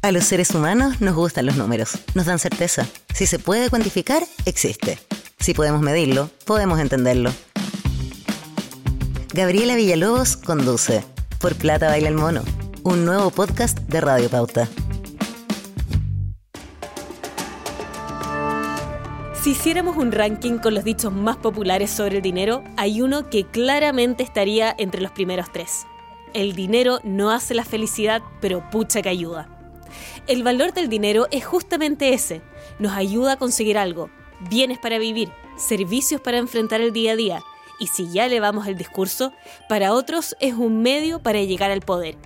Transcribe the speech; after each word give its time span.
A 0.00 0.12
los 0.12 0.24
seres 0.24 0.54
humanos 0.54 1.00
nos 1.00 1.16
gustan 1.16 1.44
los 1.44 1.56
números, 1.56 1.98
nos 2.14 2.26
dan 2.26 2.38
certeza. 2.38 2.86
Si 3.12 3.26
se 3.26 3.40
puede 3.40 3.68
cuantificar, 3.68 4.22
existe. 4.44 4.96
Si 5.40 5.54
podemos 5.54 5.80
medirlo, 5.80 6.30
podemos 6.44 6.78
entenderlo. 6.78 7.32
Gabriela 9.34 9.74
Villalobos 9.74 10.36
conduce 10.36 11.02
Por 11.40 11.56
Plata 11.56 11.88
Baila 11.88 12.08
el 12.08 12.14
Mono, 12.14 12.44
un 12.84 13.04
nuevo 13.04 13.30
podcast 13.30 13.76
de 13.76 14.00
Radio 14.00 14.30
Pauta. 14.30 14.68
Si 19.42 19.50
hiciéramos 19.50 19.96
un 19.96 20.12
ranking 20.12 20.58
con 20.58 20.74
los 20.74 20.84
dichos 20.84 21.12
más 21.12 21.38
populares 21.38 21.90
sobre 21.90 22.16
el 22.16 22.22
dinero, 22.22 22.62
hay 22.76 23.02
uno 23.02 23.28
que 23.30 23.46
claramente 23.46 24.22
estaría 24.22 24.76
entre 24.78 25.00
los 25.00 25.10
primeros 25.10 25.50
tres. 25.52 25.86
El 26.34 26.54
dinero 26.54 27.00
no 27.02 27.32
hace 27.32 27.54
la 27.54 27.64
felicidad, 27.64 28.22
pero 28.40 28.68
pucha 28.70 29.02
que 29.02 29.08
ayuda. 29.08 29.57
El 30.28 30.42
valor 30.42 30.74
del 30.74 30.90
dinero 30.90 31.26
es 31.30 31.46
justamente 31.46 32.12
ese. 32.12 32.42
Nos 32.78 32.92
ayuda 32.92 33.32
a 33.32 33.36
conseguir 33.38 33.78
algo, 33.78 34.10
bienes 34.50 34.78
para 34.78 34.98
vivir, 34.98 35.30
servicios 35.56 36.20
para 36.20 36.36
enfrentar 36.36 36.82
el 36.82 36.92
día 36.92 37.12
a 37.12 37.16
día. 37.16 37.42
Y 37.80 37.86
si 37.86 38.10
ya 38.10 38.26
elevamos 38.26 38.66
el 38.66 38.76
discurso, 38.76 39.32
para 39.70 39.94
otros 39.94 40.36
es 40.38 40.52
un 40.52 40.82
medio 40.82 41.22
para 41.22 41.40
llegar 41.40 41.70
al 41.70 41.80
poder. 41.80 42.16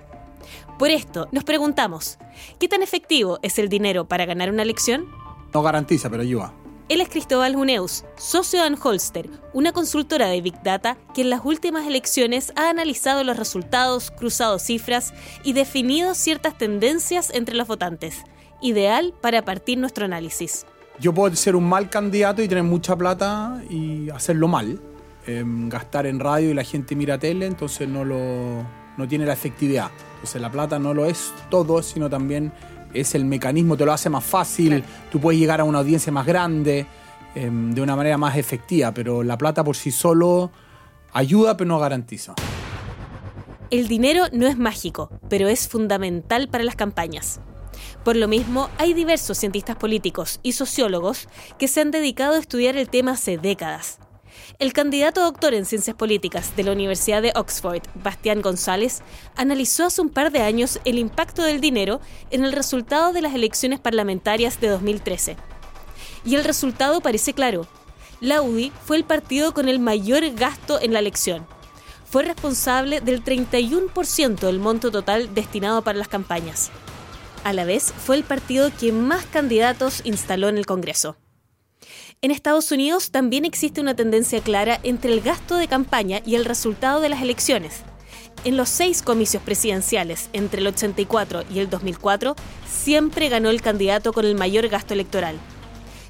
Por 0.77 0.89
esto, 0.89 1.29
nos 1.31 1.45
preguntamos, 1.45 2.17
¿qué 2.59 2.67
tan 2.67 2.83
efectivo 2.83 3.39
es 3.41 3.57
el 3.57 3.69
dinero 3.69 4.05
para 4.05 4.25
ganar 4.25 4.51
una 4.51 4.63
elección? 4.63 5.07
No 5.53 5.61
garantiza, 5.61 6.09
pero 6.09 6.23
ayuda. 6.23 6.53
Él 6.89 6.99
es 6.99 7.07
Cristóbal 7.07 7.55
Juneus, 7.55 8.03
socio 8.17 8.59
de 8.59 8.65
Anholster, 8.65 9.29
una 9.53 9.71
consultora 9.71 10.27
de 10.27 10.41
Big 10.41 10.61
Data 10.63 10.97
que 11.13 11.21
en 11.21 11.29
las 11.29 11.41
últimas 11.45 11.87
elecciones 11.87 12.51
ha 12.57 12.69
analizado 12.69 13.23
los 13.23 13.37
resultados, 13.37 14.11
cruzado 14.11 14.59
cifras 14.59 15.13
y 15.43 15.53
definido 15.53 16.13
ciertas 16.13 16.57
tendencias 16.57 17.31
entre 17.33 17.55
los 17.55 17.69
votantes, 17.69 18.23
ideal 18.61 19.13
para 19.21 19.45
partir 19.45 19.77
nuestro 19.77 20.03
análisis. 20.03 20.65
Yo 20.99 21.13
puedo 21.13 21.33
ser 21.37 21.55
un 21.55 21.67
mal 21.67 21.89
candidato 21.89 22.43
y 22.43 22.49
tener 22.49 22.65
mucha 22.65 22.97
plata 22.97 23.63
y 23.69 24.09
hacerlo 24.09 24.49
mal, 24.49 24.81
em, 25.25 25.69
gastar 25.69 26.05
en 26.05 26.19
radio 26.19 26.51
y 26.51 26.53
la 26.53 26.65
gente 26.65 26.97
mira 26.97 27.17
tele, 27.17 27.45
entonces 27.45 27.87
no, 27.87 28.03
lo, 28.03 28.67
no 28.97 29.07
tiene 29.07 29.25
la 29.25 29.33
efectividad. 29.33 29.89
Entonces 30.15 30.41
la 30.41 30.51
plata 30.51 30.79
no 30.79 30.93
lo 30.93 31.05
es 31.05 31.31
todo, 31.49 31.81
sino 31.81 32.09
también 32.09 32.51
es 32.93 33.15
el 33.15 33.25
mecanismo, 33.25 33.77
te 33.77 33.85
lo 33.85 33.93
hace 33.93 34.09
más 34.09 34.23
fácil, 34.23 34.83
tú 35.11 35.19
puedes 35.19 35.39
llegar 35.39 35.61
a 35.61 35.63
una 35.63 35.79
audiencia 35.79 36.11
más 36.11 36.25
grande, 36.25 36.85
em, 37.35 37.73
de 37.73 37.81
una 37.81 37.95
manera 37.95 38.17
más 38.17 38.37
efectiva, 38.37 38.93
pero 38.93 39.23
la 39.23 39.37
plata 39.37 39.63
por 39.63 39.75
sí 39.75 39.91
solo 39.91 40.51
ayuda, 41.13 41.57
pero 41.57 41.67
no 41.67 41.79
garantiza. 41.79 42.33
El 43.69 43.87
dinero 43.87 44.25
no 44.31 44.47
es 44.47 44.57
mágico, 44.57 45.09
pero 45.29 45.47
es 45.47 45.67
fundamental 45.67 46.47
para 46.47 46.63
las 46.63 46.75
campañas. 46.75 47.39
Por 48.03 48.15
lo 48.15 48.27
mismo, 48.27 48.69
hay 48.77 48.93
diversos 48.93 49.37
cientistas 49.39 49.77
políticos 49.77 50.39
y 50.43 50.51
sociólogos 50.51 51.27
que 51.57 51.67
se 51.67 51.81
han 51.81 51.89
dedicado 51.89 52.35
a 52.35 52.39
estudiar 52.39 52.77
el 52.77 52.89
tema 52.89 53.13
hace 53.13 53.37
décadas. 53.37 53.99
El 54.59 54.73
candidato 54.73 55.21
doctor 55.21 55.53
en 55.53 55.65
ciencias 55.65 55.95
políticas 55.95 56.55
de 56.55 56.63
la 56.63 56.71
Universidad 56.71 57.21
de 57.21 57.33
Oxford, 57.35 57.81
Bastián 57.95 58.41
González, 58.41 59.01
analizó 59.35 59.85
hace 59.85 60.01
un 60.01 60.09
par 60.09 60.31
de 60.31 60.41
años 60.41 60.79
el 60.85 60.97
impacto 60.99 61.43
del 61.43 61.61
dinero 61.61 61.99
en 62.31 62.45
el 62.45 62.53
resultado 62.53 63.13
de 63.13 63.21
las 63.21 63.33
elecciones 63.33 63.79
parlamentarias 63.79 64.61
de 64.61 64.69
2013. 64.69 65.37
Y 66.25 66.35
el 66.35 66.43
resultado 66.43 67.01
parece 67.01 67.33
claro. 67.33 67.67
La 68.21 68.41
UDI 68.41 68.71
fue 68.85 68.97
el 68.97 69.03
partido 69.03 69.53
con 69.53 69.67
el 69.67 69.79
mayor 69.79 70.23
gasto 70.35 70.79
en 70.79 70.93
la 70.93 70.99
elección. 70.99 71.45
Fue 72.09 72.23
responsable 72.23 73.01
del 73.01 73.23
31% 73.23 74.39
del 74.39 74.59
monto 74.59 74.91
total 74.91 75.33
destinado 75.33 75.81
para 75.81 75.97
las 75.97 76.07
campañas. 76.07 76.71
A 77.43 77.51
la 77.51 77.65
vez, 77.65 77.91
fue 77.91 78.15
el 78.15 78.23
partido 78.23 78.71
que 78.79 78.93
más 78.93 79.25
candidatos 79.25 80.01
instaló 80.05 80.47
en 80.47 80.57
el 80.57 80.65
Congreso. 80.65 81.17
En 82.23 82.31
Estados 82.31 82.71
Unidos 82.71 83.11
también 83.11 83.43
existe 83.43 83.81
una 83.81 83.97
tendencia 83.97 84.39
clara 84.39 84.79
entre 84.83 85.11
el 85.11 85.19
gasto 85.19 85.57
de 85.57 85.67
campaña 85.67 86.21
y 86.25 86.35
el 86.35 86.45
resultado 86.45 87.01
de 87.01 87.09
las 87.09 87.21
elecciones. 87.21 87.81
En 88.45 88.55
los 88.55 88.69
seis 88.69 89.01
comicios 89.01 89.43
presidenciales 89.43 90.29
entre 90.31 90.61
el 90.61 90.67
84 90.67 91.43
y 91.53 91.59
el 91.59 91.69
2004, 91.69 92.37
siempre 92.65 93.27
ganó 93.27 93.49
el 93.49 93.61
candidato 93.61 94.13
con 94.13 94.23
el 94.23 94.35
mayor 94.35 94.69
gasto 94.69 94.93
electoral. 94.93 95.35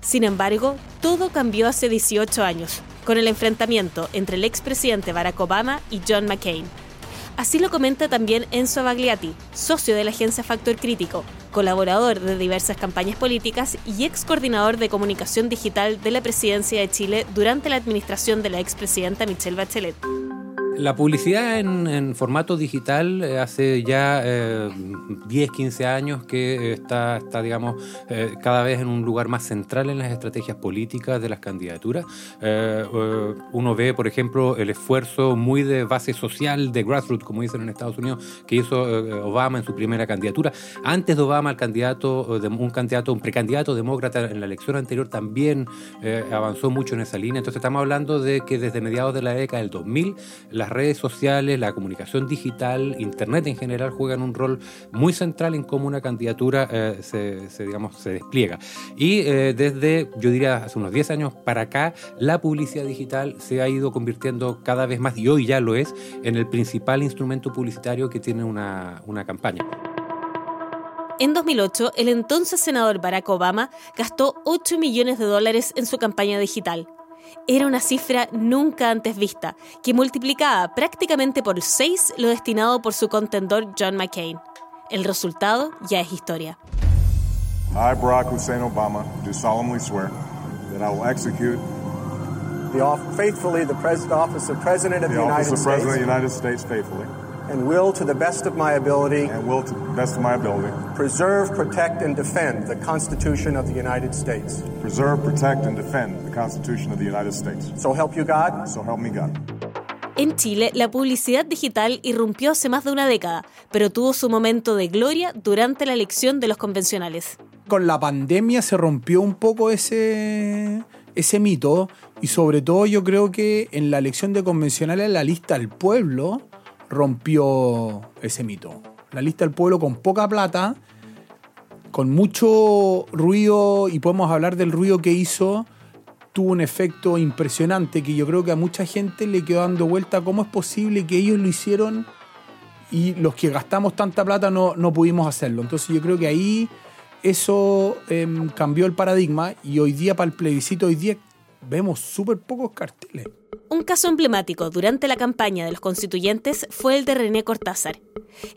Sin 0.02 0.24
embargo, 0.24 0.76
todo 1.02 1.30
cambió 1.30 1.68
hace 1.68 1.90
18 1.90 2.44
años, 2.44 2.82
con 3.06 3.18
el 3.18 3.28
enfrentamiento 3.28 4.08
entre 4.14 4.36
el 4.36 4.44
expresidente 4.44 5.14
Barack 5.14 5.40
Obama 5.40 5.82
y 5.90 6.00
John 6.08 6.28
McCain. 6.28 6.66
Así 7.36 7.58
lo 7.58 7.72
comenta 7.72 8.08
también 8.08 8.46
Enzo 8.52 8.84
Bagliati, 8.84 9.34
socio 9.54 9.96
de 9.96 10.04
la 10.04 10.12
agencia 10.12 10.44
Factor 10.44 10.76
Crítico, 10.76 11.24
colaborador 11.52 12.20
de 12.20 12.38
diversas 12.38 12.78
campañas 12.78 13.16
políticas 13.16 13.78
y 13.86 14.06
ex 14.06 14.24
coordinador 14.24 14.78
de 14.78 14.90
comunicación 14.90 15.50
digital 15.50 16.00
de 16.02 16.12
la 16.12 16.22
presidencia 16.22 16.80
de 16.80 16.90
Chile 16.90 17.26
durante 17.34 17.70
la 17.70 17.78
administración 17.78 18.44
de 18.44 18.52
la 18.52 18.60
expresidenta 18.60 19.26
Michelle 19.26 19.58
Bachelet. 19.58 20.23
La 20.78 20.96
publicidad 20.96 21.60
en, 21.60 22.16
formato 22.16 22.58
digital 22.58 23.24
eh, 23.24 23.40
hace 23.40 23.84
ya 23.84 24.22
10, 24.24 24.74
eh, 25.30 25.48
15 25.56 25.86
años 25.86 26.24
que 26.26 26.74
está, 26.74 27.18
está 27.18 27.42
digamos, 27.44 27.76
eh, 28.10 28.34
cada 28.42 28.64
vez 28.64 28.80
en 28.80 28.88
un 28.88 29.04
lugar 29.04 29.28
más 29.28 29.44
central 29.44 29.90
en 29.90 30.00
las 30.00 30.12
estrategias 30.12 30.58
políticas 30.58 31.22
de 31.22 31.30
las 31.30 31.40
candidaturas. 31.40 32.06
uno 33.52 33.76
ve, 33.76 33.94
por 33.94 34.08
ejemplo, 34.08 34.58
el 34.58 34.70
esfuerzo 34.70 35.36
muy 35.36 35.64
de 35.64 35.84
base 35.84 36.14
social, 36.14 36.72
de 36.72 36.84
grassroots, 36.84 37.24
como 37.24 37.42
dicen 37.42 37.62
en 37.62 37.70
Estados 37.70 37.98
Unidos, 37.98 38.44
que 38.48 38.56
hizo 38.56 38.82
Obama 39.26 39.60
en 39.60 39.64
su 39.64 39.76
primera 39.76 40.08
candidatura. 40.08 40.52
Antes 40.84 41.16
de 41.16 41.22
Obama, 41.22 41.52
el 41.52 41.58
candidato, 41.58 42.28
un 42.28 42.70
candidato, 42.72 43.14
un 43.14 43.20
precandidato 43.20 43.76
demócrata 43.76 44.32
en 44.32 44.40
la 44.40 44.46
elección 44.46 44.76
anterior 44.76 45.08
también 45.08 45.68
avanzó 46.32 46.70
mucho 46.70 46.96
en 46.96 47.02
esa 47.02 47.18
línea. 47.18 47.40
Entonces 47.40 47.58
estamos 47.60 47.80
hablando 47.80 48.20
de 48.20 48.42
que 48.42 48.58
desde 48.58 48.82
mediados 48.82 49.14
de 49.14 49.22
la 49.22 49.34
década 49.34 49.62
del 49.62 49.70
2000, 49.70 50.16
las 50.64 50.72
redes 50.72 50.98
sociales, 50.98 51.60
la 51.60 51.74
comunicación 51.74 52.26
digital, 52.26 52.96
Internet 52.98 53.48
en 53.48 53.58
general 53.58 53.90
juegan 53.90 54.22
un 54.22 54.34
rol 54.34 54.60
muy 54.92 55.12
central 55.12 55.56
en 55.56 55.64
cómo 55.64 55.88
una 55.88 56.00
candidatura 56.00 56.70
eh, 56.72 57.00
se, 57.02 57.66
digamos, 57.66 57.98
se 57.98 58.12
despliega. 58.12 58.60
Y 58.96 59.20
eh, 59.20 59.54
desde, 59.54 60.10
yo 60.18 60.32
diría, 60.32 60.64
hace 60.64 60.80
unos 60.80 60.94
10 60.94 61.12
años 61.12 61.34
para 61.34 61.64
acá, 61.64 61.94
la 62.18 62.40
publicidad 62.40 62.86
digital 62.86 63.36
se 63.40 63.62
ha 63.62 63.68
ido 63.68 63.92
convirtiendo 63.92 64.64
cada 64.64 64.86
vez 64.86 65.02
más, 65.02 65.18
y 65.18 65.28
hoy 65.28 65.46
ya 65.46 65.60
lo 65.60 65.76
es, 65.76 65.94
en 66.24 66.38
el 66.38 66.48
principal 66.48 67.04
instrumento 67.04 67.52
publicitario 67.52 68.10
que 68.10 68.22
tiene 68.22 68.46
una, 68.46 69.02
una 69.06 69.26
campaña. 69.26 69.66
En 71.20 71.34
2008, 71.34 71.92
el 71.98 72.08
entonces 72.08 72.62
senador 72.62 73.02
Barack 73.02 73.28
Obama 73.28 73.70
gastó 73.98 74.42
8 74.46 74.80
millones 74.80 75.20
de 75.20 75.26
dólares 75.26 75.74
en 75.76 75.86
su 75.86 75.98
campaña 75.98 76.40
digital, 76.40 76.88
era 77.48 77.68
una 77.68 77.80
cifra 77.80 78.28
nunca 78.32 78.90
antes 78.90 79.18
vista, 79.18 79.56
que 79.82 79.94
multiplicaba 79.94 80.74
prácticamente 80.76 81.44
por 81.44 81.62
seis 81.62 82.14
lo 82.18 82.30
destinado 82.30 82.82
por 82.82 82.94
su 82.94 83.10
contendor 83.10 83.74
John 83.78 83.96
McCain. 83.96 84.40
El 84.90 85.04
resultado 85.04 85.72
ya 85.90 86.00
es 86.00 86.12
historia. 86.12 86.58
I, 87.72 87.96
Barack 87.96 88.32
Hussein 88.32 88.62
Obama, 88.62 89.04
do 89.26 89.34
solemnly 89.34 89.80
swear 89.80 90.12
that 90.72 90.82
I 90.82 90.90
will 90.90 91.06
execute 91.06 91.60
the 92.72 92.98
faithfully 93.16 93.66
the 93.66 93.74
office 93.74 94.50
of 94.50 94.60
President 94.62 95.04
of 95.04 95.10
the, 95.10 95.18
the 95.18 95.22
United 95.22 95.48
office 95.48 95.60
of 95.60 95.64
President 95.64 95.90
of 95.90 95.96
the 95.96 96.14
United 96.14 96.30
States 96.30 96.64
faithfully 96.64 97.08
and 97.54 97.68
will, 97.68 97.94
to 97.94 98.04
the 98.04 98.16
best 98.16 98.46
of 98.46 98.58
my 98.58 98.74
ability, 98.74 99.26
and 99.26 99.48
will, 99.48 99.64
to 99.64 99.74
the 99.74 99.94
best 99.96 100.18
of 100.18 100.22
my 100.22 100.34
ability, 100.34 100.74
preserve, 100.96 101.56
protect, 101.56 102.02
and 102.02 102.16
defend 102.16 102.68
the 102.68 102.76
Constitution 102.76 103.56
of 103.56 103.68
the 103.68 103.74
United 103.74 104.14
States. 104.14 104.64
Preserve, 104.82 105.24
protect, 105.24 105.66
and 105.66 105.78
defend 105.78 106.26
the 106.26 106.32
Constitution 106.32 106.92
of 106.92 106.98
the 106.98 107.06
United 107.06 107.34
States. 107.34 107.72
So 107.78 107.94
help 107.94 108.16
you 108.18 108.26
God. 108.26 108.68
So 108.68 108.84
help 108.84 109.00
me 109.00 109.10
God. 109.10 109.32
En 110.16 110.36
Chile, 110.36 110.72
la 110.74 110.92
publicidad 110.92 111.46
digital 111.46 112.00
irrumpió 112.04 112.52
hace 112.52 112.70
más 112.70 112.84
de 112.84 112.92
una 112.92 113.08
década, 113.08 113.46
pero 113.72 113.90
tuvo 113.90 114.14
su 114.14 114.30
momento 114.30 114.76
de 114.76 114.88
gloria 114.88 115.34
durante 115.34 115.86
la 115.86 115.94
elección 115.94 116.40
de 116.40 116.48
los 116.48 116.58
convencionales. 116.58 117.38
Con 117.68 117.88
la 117.88 118.00
pandemia 118.00 118.62
se 118.62 118.78
rompió 118.78 119.22
un 119.22 119.36
poco 119.36 119.72
ese, 119.72 120.84
ese 121.16 121.40
mito 121.40 121.90
y 122.22 122.28
sobre 122.28 122.62
todo 122.62 122.86
yo 122.86 123.04
creo 123.04 123.32
que 123.32 123.70
en 123.72 123.90
la 123.90 123.98
elección 123.98 124.34
de 124.34 124.44
convencionales 124.44 125.10
la 125.10 125.24
lista 125.24 125.58
del 125.58 125.70
pueblo 125.70 126.42
rompió 126.94 128.02
ese 128.22 128.44
mito. 128.44 128.82
La 129.12 129.22
lista 129.22 129.46
del 129.46 129.54
pueblo 129.54 129.80
con 129.80 129.96
poca 129.96 130.28
plata, 130.28 130.76
con 131.92 132.10
mucho 132.10 133.06
ruido, 133.12 133.90
y 133.90 134.00
podemos 134.00 134.32
hablar 134.32 134.56
del 134.56 134.72
ruido 134.72 135.00
que 135.00 135.12
hizo, 135.12 135.66
tuvo 136.34 136.52
un 136.52 136.62
efecto 136.62 137.18
impresionante 137.18 138.02
que 138.02 138.16
yo 138.16 138.26
creo 138.26 138.44
que 138.44 138.52
a 138.52 138.56
mucha 138.56 138.86
gente 138.86 139.28
le 139.28 139.46
quedó 139.46 139.62
dando 139.62 139.86
vuelta 139.86 140.22
cómo 140.22 140.42
es 140.42 140.48
posible 140.48 141.06
que 141.06 141.18
ellos 141.18 141.38
lo 141.40 141.48
hicieron 141.48 142.06
y 142.92 143.14
los 143.16 143.36
que 143.36 143.50
gastamos 143.50 143.96
tanta 143.96 144.26
plata 144.26 144.50
no, 144.50 144.76
no 144.76 144.92
pudimos 144.92 145.28
hacerlo. 145.28 145.62
Entonces 145.62 145.90
yo 145.90 146.02
creo 146.02 146.18
que 146.18 146.28
ahí 146.28 146.70
eso 147.22 147.98
em, 148.10 148.50
cambió 148.50 148.86
el 148.86 148.94
paradigma 148.94 149.54
y 149.64 149.80
hoy 149.80 149.94
día 149.94 150.16
para 150.16 150.30
el 150.30 150.34
plebiscito, 150.36 150.88
hoy 150.88 150.96
día 150.96 151.18
vemos 151.68 152.00
súper 152.00 152.40
pocos 152.40 152.72
carteles. 152.72 153.28
Un 153.70 153.84
caso 153.84 154.08
emblemático 154.08 154.70
durante 154.70 155.08
la 155.08 155.16
campaña 155.16 155.66
de 155.66 155.72
los 155.72 155.80
constituyentes 155.80 156.68
fue 156.70 156.98
el 156.98 157.06
de 157.06 157.16
René 157.16 157.44
Cortázar. 157.44 158.00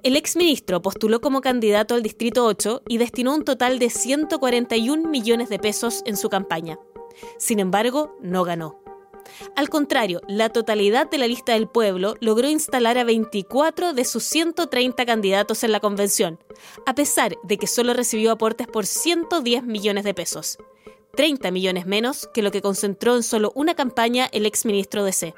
El 0.02 0.16
exministro 0.16 0.82
postuló 0.82 1.20
como 1.20 1.40
candidato 1.40 1.94
al 1.94 2.02
Distrito 2.02 2.44
8 2.44 2.82
y 2.88 2.98
destinó 2.98 3.34
un 3.34 3.44
total 3.44 3.78
de 3.78 3.90
141 3.90 5.08
millones 5.08 5.48
de 5.48 5.58
pesos 5.58 6.02
en 6.06 6.16
su 6.16 6.28
campaña. 6.28 6.78
Sin 7.38 7.60
embargo, 7.60 8.16
no 8.20 8.44
ganó. 8.44 8.78
Al 9.54 9.68
contrario, 9.68 10.20
la 10.28 10.50
totalidad 10.50 11.10
de 11.10 11.18
la 11.18 11.26
lista 11.26 11.52
del 11.52 11.68
pueblo 11.68 12.14
logró 12.20 12.48
instalar 12.48 12.98
a 12.98 13.04
24 13.04 13.92
de 13.92 14.04
sus 14.04 14.24
130 14.24 15.04
candidatos 15.04 15.64
en 15.64 15.72
la 15.72 15.80
convención, 15.80 16.38
a 16.86 16.94
pesar 16.94 17.36
de 17.42 17.58
que 17.58 17.66
solo 17.66 17.92
recibió 17.92 18.32
aportes 18.32 18.66
por 18.66 18.86
110 18.86 19.64
millones 19.64 20.04
de 20.04 20.14
pesos, 20.14 20.58
30 21.16 21.50
millones 21.50 21.86
menos 21.86 22.28
que 22.32 22.42
lo 22.42 22.52
que 22.52 22.62
concentró 22.62 23.16
en 23.16 23.22
solo 23.22 23.50
una 23.54 23.74
campaña 23.74 24.28
el 24.32 24.46
exministro 24.46 25.02
de 25.04 25.12
C. 25.12 25.34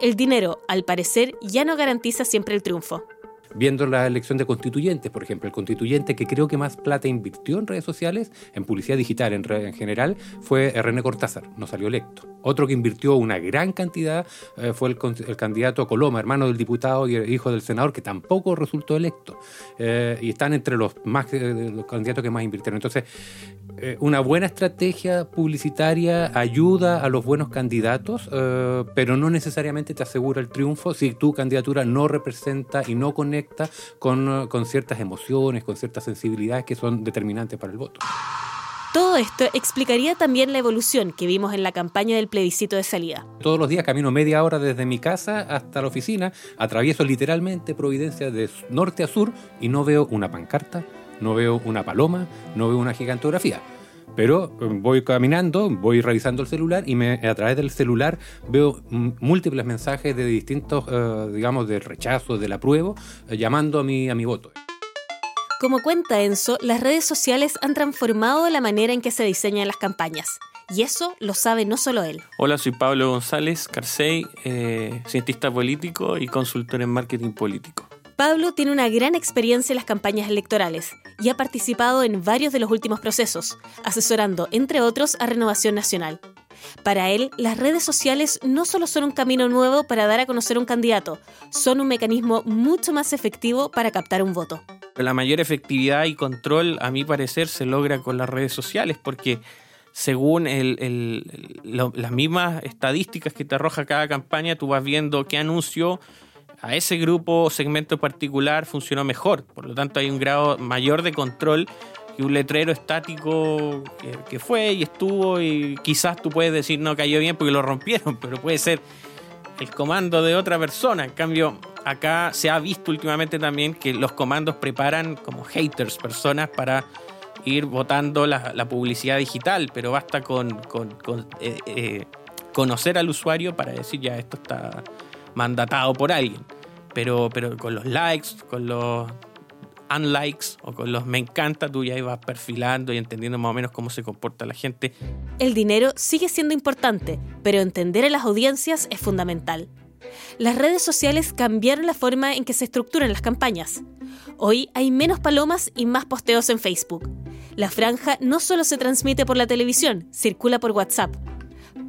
El 0.00 0.14
dinero, 0.14 0.60
al 0.68 0.84
parecer, 0.84 1.34
ya 1.42 1.64
no 1.64 1.76
garantiza 1.76 2.24
siempre 2.24 2.54
el 2.54 2.62
triunfo 2.62 3.04
viendo 3.54 3.86
la 3.86 4.06
elección 4.06 4.38
de 4.38 4.46
constituyentes, 4.46 5.10
por 5.10 5.22
ejemplo, 5.22 5.46
el 5.46 5.52
constituyente 5.52 6.16
que 6.16 6.26
creo 6.26 6.48
que 6.48 6.56
más 6.56 6.76
plata 6.76 7.08
invirtió 7.08 7.58
en 7.58 7.66
redes 7.66 7.84
sociales, 7.84 8.32
en 8.54 8.64
publicidad 8.64 8.96
digital 8.96 9.32
en, 9.32 9.50
en 9.50 9.74
general, 9.74 10.16
fue 10.40 10.70
René 10.70 11.02
Cortázar, 11.02 11.44
no 11.56 11.66
salió 11.66 11.88
electo. 11.88 12.38
Otro 12.42 12.66
que 12.66 12.72
invirtió 12.72 13.16
una 13.16 13.38
gran 13.38 13.72
cantidad 13.72 14.26
eh, 14.56 14.72
fue 14.72 14.88
el, 14.88 15.36
candidato 15.36 15.86
Coloma, 15.86 16.20
hermano 16.20 16.46
del 16.46 16.56
diputado 16.56 17.08
y 17.08 17.16
hijo 17.16 17.50
del 17.50 17.60
senador, 17.60 17.92
que 17.92 18.00
tampoco 18.00 18.54
resultó 18.54 18.96
electo. 18.96 19.38
Eh, 19.78 20.18
y 20.22 20.30
están 20.30 20.52
entre 20.52 20.76
los, 20.76 20.94
más, 21.04 21.32
eh, 21.34 21.70
los 21.74 21.86
candidatos 21.86 22.22
que 22.22 22.30
más 22.30 22.42
invirtieron. 22.42 22.76
Entonces, 22.76 23.04
una 24.00 24.18
buena 24.18 24.46
estrategia 24.46 25.30
publicitaria 25.30 26.32
ayuda 26.36 27.04
a 27.04 27.08
los 27.08 27.24
buenos 27.24 27.48
candidatos, 27.48 28.28
pero 28.96 29.16
no 29.16 29.30
necesariamente 29.30 29.94
te 29.94 30.02
asegura 30.02 30.40
el 30.40 30.48
triunfo 30.48 30.94
si 30.94 31.12
tu 31.12 31.32
candidatura 31.32 31.84
no 31.84 32.08
representa 32.08 32.82
y 32.84 32.96
no 32.96 33.14
conecta 33.14 33.37
con, 33.98 34.48
con 34.48 34.66
ciertas 34.66 35.00
emociones, 35.00 35.64
con 35.64 35.76
ciertas 35.76 36.04
sensibilidades 36.04 36.64
que 36.64 36.74
son 36.74 37.04
determinantes 37.04 37.58
para 37.58 37.72
el 37.72 37.78
voto. 37.78 38.00
Todo 38.92 39.16
esto 39.16 39.44
explicaría 39.52 40.14
también 40.14 40.50
la 40.52 40.58
evolución 40.58 41.12
que 41.12 41.26
vimos 41.26 41.52
en 41.52 41.62
la 41.62 41.72
campaña 41.72 42.16
del 42.16 42.26
plebiscito 42.26 42.74
de 42.74 42.82
salida. 42.82 43.26
Todos 43.40 43.58
los 43.58 43.68
días 43.68 43.84
camino 43.84 44.10
media 44.10 44.42
hora 44.42 44.58
desde 44.58 44.86
mi 44.86 44.98
casa 44.98 45.40
hasta 45.40 45.82
la 45.82 45.88
oficina, 45.88 46.32
atravieso 46.56 47.04
literalmente 47.04 47.74
Providencia 47.74 48.30
de 48.30 48.48
norte 48.70 49.04
a 49.04 49.06
sur 49.06 49.32
y 49.60 49.68
no 49.68 49.84
veo 49.84 50.06
una 50.10 50.30
pancarta, 50.30 50.84
no 51.20 51.34
veo 51.34 51.60
una 51.64 51.84
paloma, 51.84 52.26
no 52.56 52.68
veo 52.68 52.78
una 52.78 52.94
gigantografía. 52.94 53.60
Pero 54.18 54.50
eh, 54.60 54.66
voy 54.68 55.04
caminando, 55.04 55.70
voy 55.70 56.00
revisando 56.00 56.42
el 56.42 56.48
celular 56.48 56.82
y 56.88 56.96
me, 56.96 57.24
a 57.24 57.34
través 57.36 57.56
del 57.56 57.70
celular 57.70 58.18
veo 58.48 58.82
múltiples 58.90 59.64
mensajes 59.64 60.16
de 60.16 60.24
distintos, 60.24 60.86
eh, 60.90 61.30
digamos, 61.32 61.68
de 61.68 61.78
rechazo, 61.78 62.36
del 62.36 62.50
apruebo, 62.50 62.96
eh, 63.28 63.36
llamando 63.36 63.78
a 63.78 63.84
mi, 63.84 64.10
a 64.10 64.16
mi 64.16 64.24
voto. 64.24 64.50
Como 65.60 65.80
cuenta 65.82 66.20
Enzo, 66.20 66.58
las 66.62 66.80
redes 66.80 67.04
sociales 67.04 67.60
han 67.62 67.74
transformado 67.74 68.50
la 68.50 68.60
manera 68.60 68.92
en 68.92 69.02
que 69.02 69.12
se 69.12 69.22
diseñan 69.22 69.68
las 69.68 69.76
campañas. 69.76 70.40
Y 70.68 70.82
eso 70.82 71.14
lo 71.20 71.32
sabe 71.34 71.64
no 71.64 71.76
solo 71.76 72.02
él. 72.02 72.20
Hola, 72.38 72.58
soy 72.58 72.72
Pablo 72.72 73.10
González 73.10 73.68
Carcey, 73.68 74.26
cientista 75.06 75.48
político 75.48 76.18
y 76.18 76.26
consultor 76.26 76.82
en 76.82 76.90
marketing 76.90 77.30
político. 77.30 77.88
Pablo 78.18 78.52
tiene 78.52 78.72
una 78.72 78.88
gran 78.88 79.14
experiencia 79.14 79.72
en 79.72 79.76
las 79.76 79.84
campañas 79.84 80.28
electorales 80.28 80.90
y 81.20 81.28
ha 81.28 81.36
participado 81.36 82.02
en 82.02 82.24
varios 82.24 82.52
de 82.52 82.58
los 82.58 82.68
últimos 82.68 82.98
procesos, 82.98 83.58
asesorando, 83.84 84.48
entre 84.50 84.80
otros, 84.80 85.16
a 85.20 85.26
Renovación 85.26 85.76
Nacional. 85.76 86.18
Para 86.82 87.10
él, 87.10 87.30
las 87.38 87.58
redes 87.58 87.84
sociales 87.84 88.40
no 88.42 88.64
solo 88.64 88.88
son 88.88 89.04
un 89.04 89.12
camino 89.12 89.48
nuevo 89.48 89.84
para 89.84 90.08
dar 90.08 90.18
a 90.18 90.26
conocer 90.26 90.58
un 90.58 90.64
candidato, 90.64 91.20
son 91.52 91.80
un 91.80 91.86
mecanismo 91.86 92.42
mucho 92.44 92.92
más 92.92 93.12
efectivo 93.12 93.70
para 93.70 93.92
captar 93.92 94.24
un 94.24 94.32
voto. 94.32 94.64
La 94.96 95.14
mayor 95.14 95.38
efectividad 95.38 96.04
y 96.06 96.16
control, 96.16 96.76
a 96.80 96.90
mi 96.90 97.04
parecer, 97.04 97.46
se 97.46 97.66
logra 97.66 98.00
con 98.00 98.18
las 98.18 98.28
redes 98.28 98.52
sociales 98.52 98.98
porque 99.00 99.38
según 99.92 100.48
las 101.62 102.10
mismas 102.10 102.64
estadísticas 102.64 103.32
que 103.32 103.44
te 103.44 103.54
arroja 103.54 103.86
cada 103.86 104.08
campaña, 104.08 104.56
tú 104.56 104.66
vas 104.66 104.82
viendo 104.82 105.24
qué 105.28 105.38
anuncio 105.38 106.00
a 106.60 106.74
ese 106.74 106.96
grupo 106.96 107.44
o 107.44 107.50
segmento 107.50 107.98
particular 107.98 108.66
funcionó 108.66 109.04
mejor. 109.04 109.44
Por 109.44 109.66
lo 109.66 109.74
tanto, 109.74 110.00
hay 110.00 110.10
un 110.10 110.18
grado 110.18 110.58
mayor 110.58 111.02
de 111.02 111.12
control 111.12 111.66
que 112.16 112.22
un 112.22 112.34
letrero 112.34 112.72
estático 112.72 113.84
que, 114.28 114.38
fue 114.38 114.72
y 114.72 114.82
estuvo 114.82 115.40
y 115.40 115.76
quizás 115.82 116.20
tú 116.20 116.30
puedes 116.30 116.52
decir 116.52 116.80
no 116.80 116.96
cayó 116.96 117.20
bien 117.20 117.36
porque 117.36 117.52
lo 117.52 117.62
rompieron, 117.62 118.16
pero 118.20 118.38
puede 118.38 118.58
ser 118.58 118.80
el 119.60 119.70
comando 119.70 120.22
de 120.22 120.34
otra 120.34 120.58
persona. 120.58 121.04
En 121.04 121.12
cambio, 121.12 121.58
acá 121.84 122.30
se 122.32 122.50
ha 122.50 122.58
visto 122.58 122.90
últimamente 122.90 123.38
también 123.38 123.74
que 123.74 123.94
los 123.94 124.12
comandos 124.12 124.56
preparan 124.56 125.16
como 125.16 125.44
haters, 125.44 125.96
personas 125.96 126.48
para 126.48 126.84
ir 127.44 127.66
votando 127.66 128.26
la, 128.26 128.68
publicidad 128.68 129.18
digital, 129.18 129.70
pero 129.72 129.92
basta 129.92 130.20
con, 130.20 130.60
eh, 131.40 131.56
eh, 131.66 132.04
conocer 132.52 132.98
al 132.98 133.08
usuario 133.08 133.54
para 133.54 133.72
decir 133.72 134.00
ya 134.00 134.18
esto 134.18 134.36
está 134.36 134.82
mandatado 135.38 135.92
por 135.92 136.12
alguien. 136.12 136.44
Pero, 136.92 137.30
pero 137.32 137.56
con 137.56 137.74
los 137.76 137.84
likes, 137.86 138.30
con 138.50 138.66
los 138.66 139.08
unlikes 139.94 140.58
o 140.62 140.72
con 140.72 140.92
los 140.92 141.06
me 141.06 141.18
encanta, 141.18 141.68
tú 141.68 141.84
ya 141.84 141.96
ibas 141.96 142.18
perfilando 142.18 142.92
y 142.92 142.98
entendiendo 142.98 143.38
más 143.38 143.50
o 143.50 143.54
menos 143.54 143.70
cómo 143.70 143.88
se 143.88 144.02
comporta 144.02 144.44
la 144.44 144.54
gente. 144.54 144.92
El 145.38 145.54
dinero 145.54 145.92
sigue 145.96 146.28
siendo 146.28 146.54
importante, 146.54 147.20
pero 147.42 147.60
entender 147.60 148.04
a 148.04 148.10
las 148.10 148.24
audiencias 148.24 148.88
es 148.90 149.00
fundamental. 149.00 149.68
Las 150.38 150.56
redes 150.56 150.82
sociales 150.82 151.32
cambiaron 151.32 151.86
la 151.86 151.94
forma 151.94 152.34
en 152.34 152.44
que 152.44 152.52
se 152.52 152.64
estructuran 152.64 153.12
las 153.12 153.22
campañas. 153.22 153.82
Hoy 154.36 154.70
hay 154.74 154.90
menos 154.90 155.20
palomas 155.20 155.70
y 155.76 155.86
más 155.86 156.04
posteos 156.04 156.50
en 156.50 156.58
Facebook. 156.58 157.08
La 157.56 157.70
franja 157.70 158.18
no 158.20 158.40
solo 158.40 158.64
se 158.64 158.78
transmite 158.78 159.26
por 159.26 159.36
la 159.36 159.46
televisión, 159.46 160.08
circula 160.12 160.58
por 160.58 160.72
WhatsApp. 160.72 161.14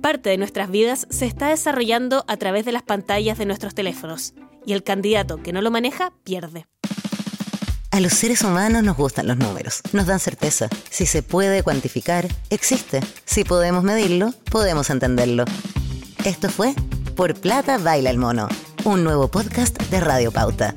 Parte 0.01 0.29
de 0.29 0.37
nuestras 0.37 0.71
vidas 0.71 1.07
se 1.09 1.25
está 1.25 1.49
desarrollando 1.49 2.23
a 2.27 2.37
través 2.37 2.65
de 2.65 2.71
las 2.71 2.83
pantallas 2.83 3.37
de 3.37 3.45
nuestros 3.45 3.75
teléfonos 3.75 4.33
y 4.65 4.73
el 4.73 4.83
candidato 4.83 5.43
que 5.43 5.51
no 5.51 5.61
lo 5.61 5.71
maneja 5.71 6.13
pierde. 6.23 6.67
A 7.91 7.99
los 7.99 8.13
seres 8.13 8.43
humanos 8.43 8.83
nos 8.83 8.95
gustan 8.95 9.27
los 9.27 9.37
números, 9.37 9.81
nos 9.91 10.05
dan 10.05 10.19
certeza. 10.19 10.69
Si 10.89 11.05
se 11.05 11.21
puede 11.21 11.63
cuantificar, 11.63 12.27
existe. 12.49 13.01
Si 13.25 13.43
podemos 13.43 13.83
medirlo, 13.83 14.33
podemos 14.51 14.89
entenderlo. 14.89 15.43
Esto 16.23 16.49
fue 16.49 16.73
Por 17.15 17.33
Plata 17.33 17.77
Baila 17.77 18.09
el 18.09 18.19
Mono, 18.19 18.47
un 18.85 19.03
nuevo 19.03 19.27
podcast 19.27 19.77
de 19.89 19.99
Radio 19.99 20.31
Pauta. 20.31 20.75